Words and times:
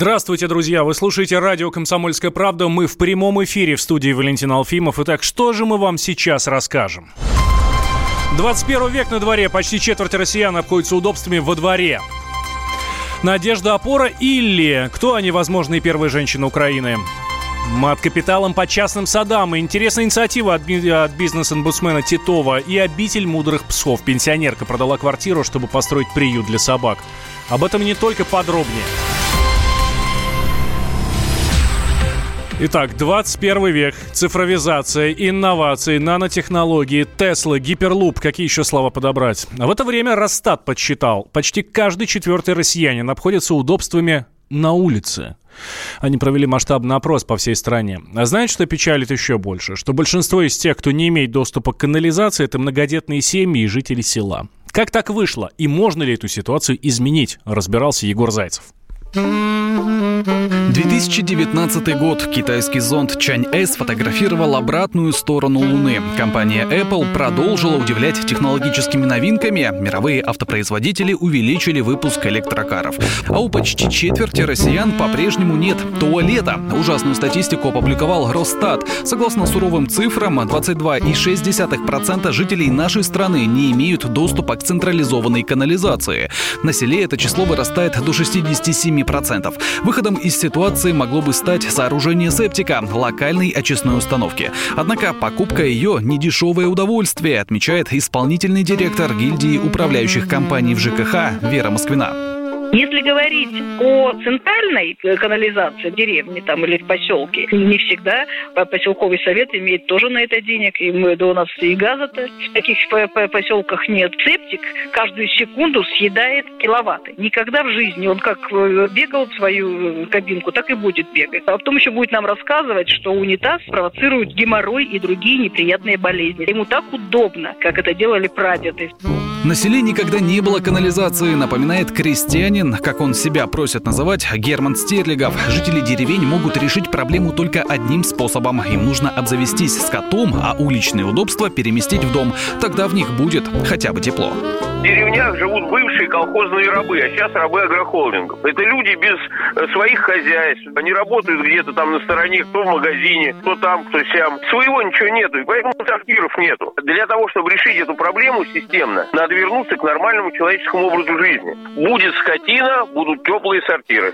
Здравствуйте, 0.00 0.46
друзья! 0.46 0.84
Вы 0.84 0.94
слушаете 0.94 1.40
радио 1.40 1.72
«Комсомольская 1.72 2.30
правда». 2.30 2.68
Мы 2.68 2.86
в 2.86 2.96
прямом 2.96 3.42
эфире 3.42 3.74
в 3.74 3.80
студии 3.80 4.12
Валентин 4.12 4.52
Алфимов. 4.52 5.00
Итак, 5.00 5.24
что 5.24 5.52
же 5.52 5.66
мы 5.66 5.76
вам 5.76 5.98
сейчас 5.98 6.46
расскажем? 6.46 7.10
21 8.36 8.90
век 8.90 9.10
на 9.10 9.18
дворе. 9.18 9.48
Почти 9.48 9.80
четверть 9.80 10.14
россиян 10.14 10.56
обходятся 10.56 10.94
удобствами 10.94 11.38
во 11.38 11.56
дворе. 11.56 12.00
Надежда 13.24 13.74
Опора 13.74 14.06
или 14.06 14.88
кто 14.94 15.14
они, 15.14 15.32
возможные 15.32 15.80
первые 15.80 16.10
женщины 16.10 16.46
Украины? 16.46 16.98
Мат 17.72 18.00
капиталом 18.00 18.54
по 18.54 18.68
частным 18.68 19.04
садам. 19.04 19.58
Интересная 19.58 20.04
инициатива 20.04 20.54
от, 20.54 20.62
от 20.62 21.10
бизнес-омбудсмена 21.16 22.02
Титова 22.02 22.58
и 22.58 22.78
обитель 22.78 23.26
мудрых 23.26 23.64
псов. 23.64 24.02
Пенсионерка 24.02 24.64
продала 24.64 24.96
квартиру, 24.96 25.42
чтобы 25.42 25.66
построить 25.66 26.14
приют 26.14 26.46
для 26.46 26.60
собак. 26.60 26.98
Об 27.48 27.64
этом 27.64 27.84
не 27.84 27.96
только 27.96 28.24
подробнее. 28.24 28.84
Итак, 32.60 32.96
21 32.96 33.68
век, 33.68 33.94
цифровизация, 34.12 35.12
инновации, 35.12 35.98
нанотехнологии, 35.98 37.06
Тесла, 37.16 37.60
гиперлуп, 37.60 38.18
какие 38.18 38.46
еще 38.46 38.64
слова 38.64 38.90
подобрать? 38.90 39.46
А 39.60 39.68
в 39.68 39.70
это 39.70 39.84
время 39.84 40.16
Росстат 40.16 40.64
подсчитал, 40.64 41.28
почти 41.32 41.62
каждый 41.62 42.08
четвертый 42.08 42.54
россиянин 42.54 43.08
обходится 43.10 43.54
удобствами 43.54 44.26
на 44.50 44.72
улице. 44.72 45.36
Они 46.00 46.18
провели 46.18 46.46
масштабный 46.46 46.96
опрос 46.96 47.22
по 47.22 47.36
всей 47.36 47.54
стране. 47.54 48.00
А 48.16 48.24
знаете, 48.26 48.54
что 48.54 48.66
печалит 48.66 49.12
еще 49.12 49.38
больше? 49.38 49.76
Что 49.76 49.92
большинство 49.92 50.42
из 50.42 50.58
тех, 50.58 50.76
кто 50.76 50.90
не 50.90 51.06
имеет 51.08 51.30
доступа 51.30 51.72
к 51.72 51.78
канализации, 51.78 52.44
это 52.44 52.58
многодетные 52.58 53.20
семьи 53.20 53.62
и 53.62 53.68
жители 53.68 54.00
села. 54.00 54.48
Как 54.72 54.90
так 54.90 55.10
вышло? 55.10 55.52
И 55.58 55.68
можно 55.68 56.02
ли 56.02 56.14
эту 56.14 56.26
ситуацию 56.26 56.76
изменить? 56.82 57.38
Разбирался 57.44 58.08
Егор 58.08 58.32
Зайцев. 58.32 58.64
2019 59.14 61.98
год. 61.98 62.26
Китайский 62.26 62.80
зонд 62.80 63.18
Чань-С 63.18 63.76
фотографировал 63.76 64.54
обратную 64.54 65.14
сторону 65.14 65.60
Луны. 65.60 66.02
Компания 66.18 66.66
Apple 66.66 67.10
продолжила 67.14 67.76
удивлять 67.76 68.26
технологическими 68.26 69.06
новинками. 69.06 69.72
Мировые 69.80 70.22
автопроизводители 70.22 71.14
увеличили 71.14 71.80
выпуск 71.80 72.26
электрокаров. 72.26 72.96
А 73.28 73.40
у 73.40 73.48
почти 73.48 73.90
четверти 73.90 74.42
россиян 74.42 74.92
по-прежнему 74.92 75.56
нет 75.56 75.78
туалета. 75.98 76.60
Ужасную 76.78 77.14
статистику 77.14 77.68
опубликовал 77.68 78.30
Росстат. 78.30 78.86
Согласно 79.04 79.46
суровым 79.46 79.88
цифрам, 79.88 80.38
22,6% 80.40 82.30
жителей 82.32 82.70
нашей 82.70 83.02
страны 83.02 83.46
не 83.46 83.72
имеют 83.72 84.04
доступа 84.12 84.56
к 84.56 84.62
централизованной 84.62 85.44
канализации. 85.44 86.28
На 86.62 86.74
селе 86.74 87.04
это 87.04 87.16
число 87.16 87.46
вырастает 87.46 87.98
до 88.04 88.12
67 88.12 88.97
7%. 89.02 89.54
Выходом 89.82 90.14
из 90.16 90.38
ситуации 90.38 90.92
могло 90.92 91.22
бы 91.22 91.32
стать 91.32 91.64
сооружение 91.64 92.30
септика, 92.30 92.82
локальной 92.82 93.50
очистной 93.50 93.98
установки. 93.98 94.50
Однако 94.76 95.12
покупка 95.12 95.64
ее 95.64 95.98
не 96.00 96.18
дешевое 96.18 96.66
удовольствие, 96.66 97.40
отмечает 97.40 97.92
исполнительный 97.92 98.62
директор 98.62 99.14
гильдии 99.14 99.58
управляющих 99.58 100.28
компаний 100.28 100.74
в 100.74 100.78
ЖКХ 100.78 101.42
Вера 101.42 101.70
Москвина. 101.70 102.37
Если 102.72 103.00
говорить 103.00 103.62
о 103.80 104.12
центральной 104.22 104.94
канализации 104.94 105.90
в 105.90 105.94
деревне 105.94 106.42
там, 106.42 106.64
или 106.64 106.78
в 106.78 106.86
поселке, 106.86 107.46
не 107.50 107.78
всегда 107.78 108.26
поселковый 108.70 109.18
совет 109.20 109.54
имеет 109.54 109.86
тоже 109.86 110.08
на 110.08 110.22
это 110.22 110.40
денег. 110.40 110.80
И 110.80 110.90
мы, 110.92 111.16
да 111.16 111.26
у 111.26 111.34
нас 111.34 111.48
и 111.60 111.74
газа-то 111.74 112.26
в 112.26 112.52
таких 112.52 112.76
поселках 113.30 113.88
нет. 113.88 114.12
Септик 114.24 114.60
каждую 114.92 115.28
секунду 115.28 115.82
съедает 115.84 116.46
киловатты. 116.58 117.14
Никогда 117.16 117.62
в 117.62 117.70
жизни 117.70 118.06
он 118.06 118.18
как 118.18 118.38
э, 118.52 118.88
бегал 118.92 119.26
в 119.26 119.34
свою 119.34 120.02
э, 120.02 120.06
кабинку, 120.06 120.52
так 120.52 120.70
и 120.70 120.74
будет 120.74 121.10
бегать. 121.12 121.42
А 121.46 121.52
потом 121.52 121.76
еще 121.76 121.90
будет 121.90 122.12
нам 122.12 122.26
рассказывать, 122.26 122.88
что 122.88 123.12
унитаз 123.12 123.62
провоцирует 123.68 124.34
геморрой 124.34 124.84
и 124.84 124.98
другие 124.98 125.38
неприятные 125.38 125.96
болезни. 125.96 126.48
Ему 126.48 126.64
так 126.64 126.84
удобно, 126.92 127.54
как 127.60 127.78
это 127.78 127.94
делали 127.94 128.28
прадеды. 128.28 128.90
На 129.44 129.54
селе 129.54 129.82
никогда 129.82 130.18
не 130.18 130.40
было 130.40 130.58
канализации, 130.58 131.34
напоминает 131.34 131.92
крестьянин, 131.92 132.74
как 132.74 133.00
он 133.00 133.14
себя 133.14 133.46
просит 133.46 133.84
называть, 133.84 134.26
Герман 134.34 134.74
Стерлигов. 134.74 135.32
Жители 135.48 135.80
деревень 135.80 136.26
могут 136.26 136.56
решить 136.56 136.90
проблему 136.90 137.32
только 137.32 137.62
одним 137.62 138.02
способом. 138.02 138.60
Им 138.62 138.84
нужно 138.84 139.10
обзавестись 139.10 139.80
скотом, 139.80 140.34
а 140.34 140.56
уличные 140.58 141.06
удобства 141.06 141.50
переместить 141.50 142.02
в 142.02 142.12
дом. 142.12 142.34
Тогда 142.60 142.88
в 142.88 142.94
них 142.94 143.10
будет 143.10 143.44
хотя 143.64 143.92
бы 143.92 144.00
тепло. 144.00 144.32
В 144.78 144.82
деревнях 144.82 145.36
живут 145.36 145.70
бывшие 145.70 146.08
колхозные 146.08 146.70
рабы, 146.70 147.00
а 147.00 147.08
сейчас 147.10 147.32
рабы 147.32 147.62
агрохолдингов. 147.62 148.44
Это 148.44 148.62
люди 148.62 148.94
без 148.94 149.18
э, 149.56 149.66
своих 149.72 149.98
хозяйств. 149.98 150.68
Они 150.76 150.92
работают 150.92 151.42
где-то 151.42 151.72
там 151.72 151.92
на 151.92 152.00
стороне, 152.00 152.44
кто 152.44 152.62
в 152.62 152.66
магазине, 152.66 153.34
кто 153.40 153.56
там, 153.56 153.84
кто 153.86 153.98
сям. 154.04 154.38
Своего 154.50 154.80
ничего 154.82 155.08
нету, 155.08 155.38
и 155.38 155.44
поэтому 155.44 155.74
трактиров 155.74 156.36
нету. 156.38 156.72
Для 156.84 157.06
того, 157.08 157.28
чтобы 157.28 157.50
решить 157.50 157.76
эту 157.76 157.94
проблему 157.94 158.44
системно, 158.44 159.06
надо 159.12 159.27
вернуться 159.34 159.76
к 159.76 159.82
нормальному 159.82 160.30
человеческому 160.32 160.86
образу 160.86 161.18
жизни. 161.18 161.54
Будет 161.74 162.14
скотина, 162.16 162.86
будут 162.86 163.22
теплые 163.24 163.62
сортиры. 163.62 164.12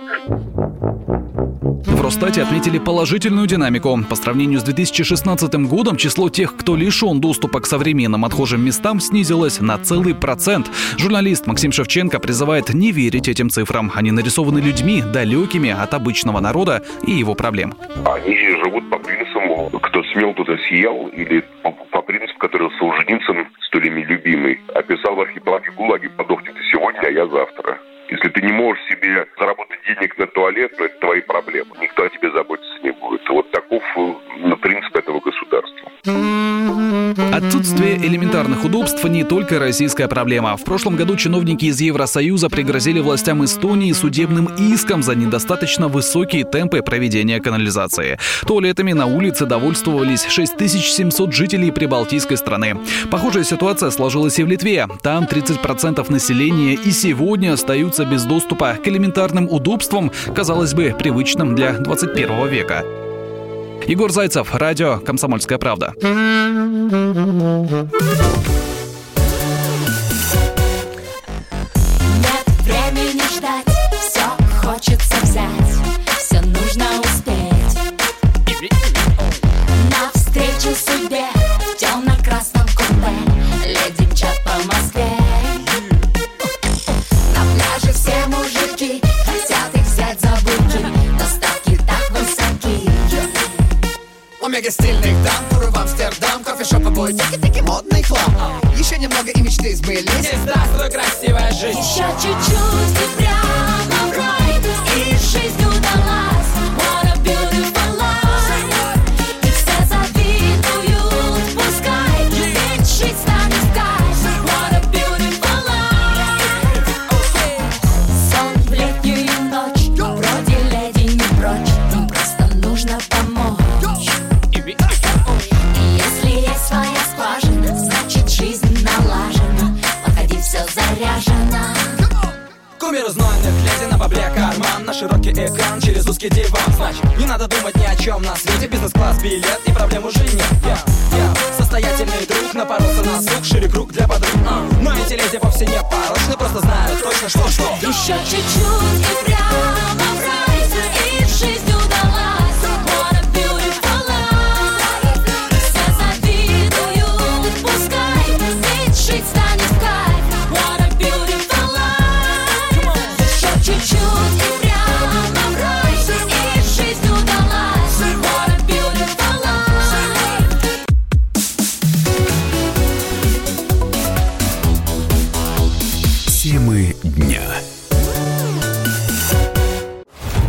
В 1.86 2.02
Росстате 2.02 2.42
отметили 2.42 2.78
положительную 2.78 3.47
динамику. 3.47 3.98
По 4.08 4.14
сравнению 4.14 4.60
с 4.60 4.62
2016 4.62 5.54
годом 5.69 5.97
число 5.97 6.28
тех, 6.28 6.56
кто 6.56 6.76
лишен 6.76 7.20
доступа 7.20 7.60
к 7.60 7.66
современным 7.66 8.25
отхожим 8.25 8.64
местам, 8.64 9.00
снизилось 9.00 9.60
на 9.60 9.78
целый 9.78 10.14
процент. 10.14 10.70
Журналист 10.98 11.46
Максим 11.46 11.72
Шевченко 11.72 12.19
призывает 12.20 12.75
не 12.75 12.92
верить 12.92 13.28
этим 13.28 13.48
цифрам. 13.48 13.91
Они 13.94 14.10
нарисованы 14.10 14.58
людьми, 14.58 15.02
далекими 15.02 15.70
от 15.70 15.94
обычного 15.94 16.41
народа 16.41 16.82
и 17.06 17.12
его 17.12 17.34
проблем. 17.34 17.75
Они 18.04 18.36
живут 18.36 18.91
по 18.91 18.98
принципу, 18.98 19.70
кто 19.81 20.02
смел, 20.12 20.34
тот 20.34 20.48
съел, 20.69 21.08
или 21.08 21.42
по, 21.62 21.70
по 21.70 22.02
принципу, 22.02 22.38
который 22.38 22.70
Солженицын, 22.78 23.46
столь 23.74 23.88
любимый, 23.88 24.60
описал 24.72 25.16
в 25.16 25.20
архипелаге 25.20 25.70
ГУЛАГе 25.72 26.08
«Подохнет 26.10 26.54
сегодня, 26.70 27.00
а 27.00 27.10
я 27.10 27.26
завтра». 27.26 27.80
Если 28.14 28.28
ты 28.28 28.42
не 28.42 28.52
можешь 28.52 28.80
себе 28.88 29.26
заработать 29.36 29.80
денег 29.88 30.16
на 30.16 30.26
туалет, 30.28 30.76
то 30.76 30.84
это 30.84 31.00
твои 31.00 31.20
проблемы. 31.20 31.75
Никто 31.80 32.04
о 32.04 32.08
тебе 32.08 32.30
заботиться 32.30 32.78
не 32.84 32.92
будет. 32.92 33.28
Вот 33.28 33.50
таков 33.50 33.82
ну, 33.97 34.56
принцип 34.56 34.94
этого 34.94 35.19
государства. 35.19 35.91
Отсутствие 37.32 37.97
элементарных 37.97 38.64
удобств 38.64 39.02
не 39.04 39.25
только 39.25 39.58
российская 39.58 40.06
проблема. 40.06 40.56
В 40.56 40.64
прошлом 40.64 40.97
году 40.97 41.16
чиновники 41.16 41.66
из 41.66 41.80
Евросоюза 41.80 42.48
пригрозили 42.48 43.00
властям 43.00 43.44
Эстонии 43.44 43.92
судебным 43.92 44.46
иском 44.56 45.02
за 45.02 45.14
недостаточно 45.14 45.88
высокие 45.88 46.44
темпы 46.44 46.82
проведения 46.82 47.41
канализации. 47.41 48.19
Туалетами 48.46 48.92
на 48.92 49.06
улице 49.06 49.46
довольствовались 49.46 50.26
6700 50.28 51.32
жителей 51.32 51.72
прибалтийской 51.72 52.36
страны. 52.36 52.76
Похожая 53.10 53.44
ситуация 53.44 53.91
сложилась 53.91 54.38
и 54.38 54.44
в 54.44 54.48
Литве. 54.48 54.86
Там 55.02 55.25
30% 55.25 56.10
населения 56.10 56.75
и 56.75 56.91
сегодня 56.91 57.52
остаются 57.52 58.03
без 58.04 58.25
доступа 58.25 58.75
к 58.75 58.88
элементарным 58.88 59.48
удобствам, 59.50 60.10
казалось 60.34 60.75
бы, 60.75 60.94
привычным 60.98 61.54
для 61.54 61.72
21 61.72 62.48
века. 62.48 62.84
Егор 63.87 64.10
Зайцев, 64.10 64.54
радио 64.54 64.98
«Комсомольская 64.98 65.59
правда». 65.59 65.94
Обои, 96.94 97.12
тики-тики, 97.12 97.61
модный 97.62 98.05
хлам 98.05 98.61
Еще 98.76 98.96
немного 98.99 99.29
и 99.29 99.43
мечты 99.43 99.75
сбылись. 99.75 100.05
Здравствуй, 100.43 100.91
красивая 100.91 101.50
жизнь. 101.50 101.81
Еще 101.81 102.06
чуть-чуть 102.23 103.02
и 103.02 103.17
прямо 103.17 103.44
сутки 136.25 136.29
диван 136.29 136.75
Значит, 136.76 137.19
не 137.19 137.26
надо 137.26 137.49
думать 137.49 137.76
ни 137.76 137.85
о 137.85 137.97
чем 137.97 138.23
на 138.23 138.35
свете. 138.37 138.67
Бизнес-класс, 138.67 139.23
билет 139.23 139.61
и 139.67 139.73
проблем 139.73 140.05
уже 140.06 140.21
нет. 140.21 140.47
Я, 140.65 140.79
я, 141.17 141.35
состоятельный 141.56 142.26
друг 142.26 142.55
Напоролся 142.55 143.03
на 143.03 143.23
сук, 143.23 143.44
шире 143.44 143.69
круг 143.69 143.93
для 143.93 144.06
подруг. 144.06 144.31
А, 144.47 144.67
Но 144.81 144.93
эти 144.94 145.15
леди 145.15 145.38
вовсе 145.43 145.67
не 145.67 145.79
порочны 145.79 146.37
Просто 146.38 146.61
знают 146.61 147.03
точно, 147.03 147.29
что 147.29 147.49
что. 147.49 147.62
Еще 147.81 148.15
чуть-чуть 148.25 149.00
и 149.00 149.25
прямо 149.25 149.74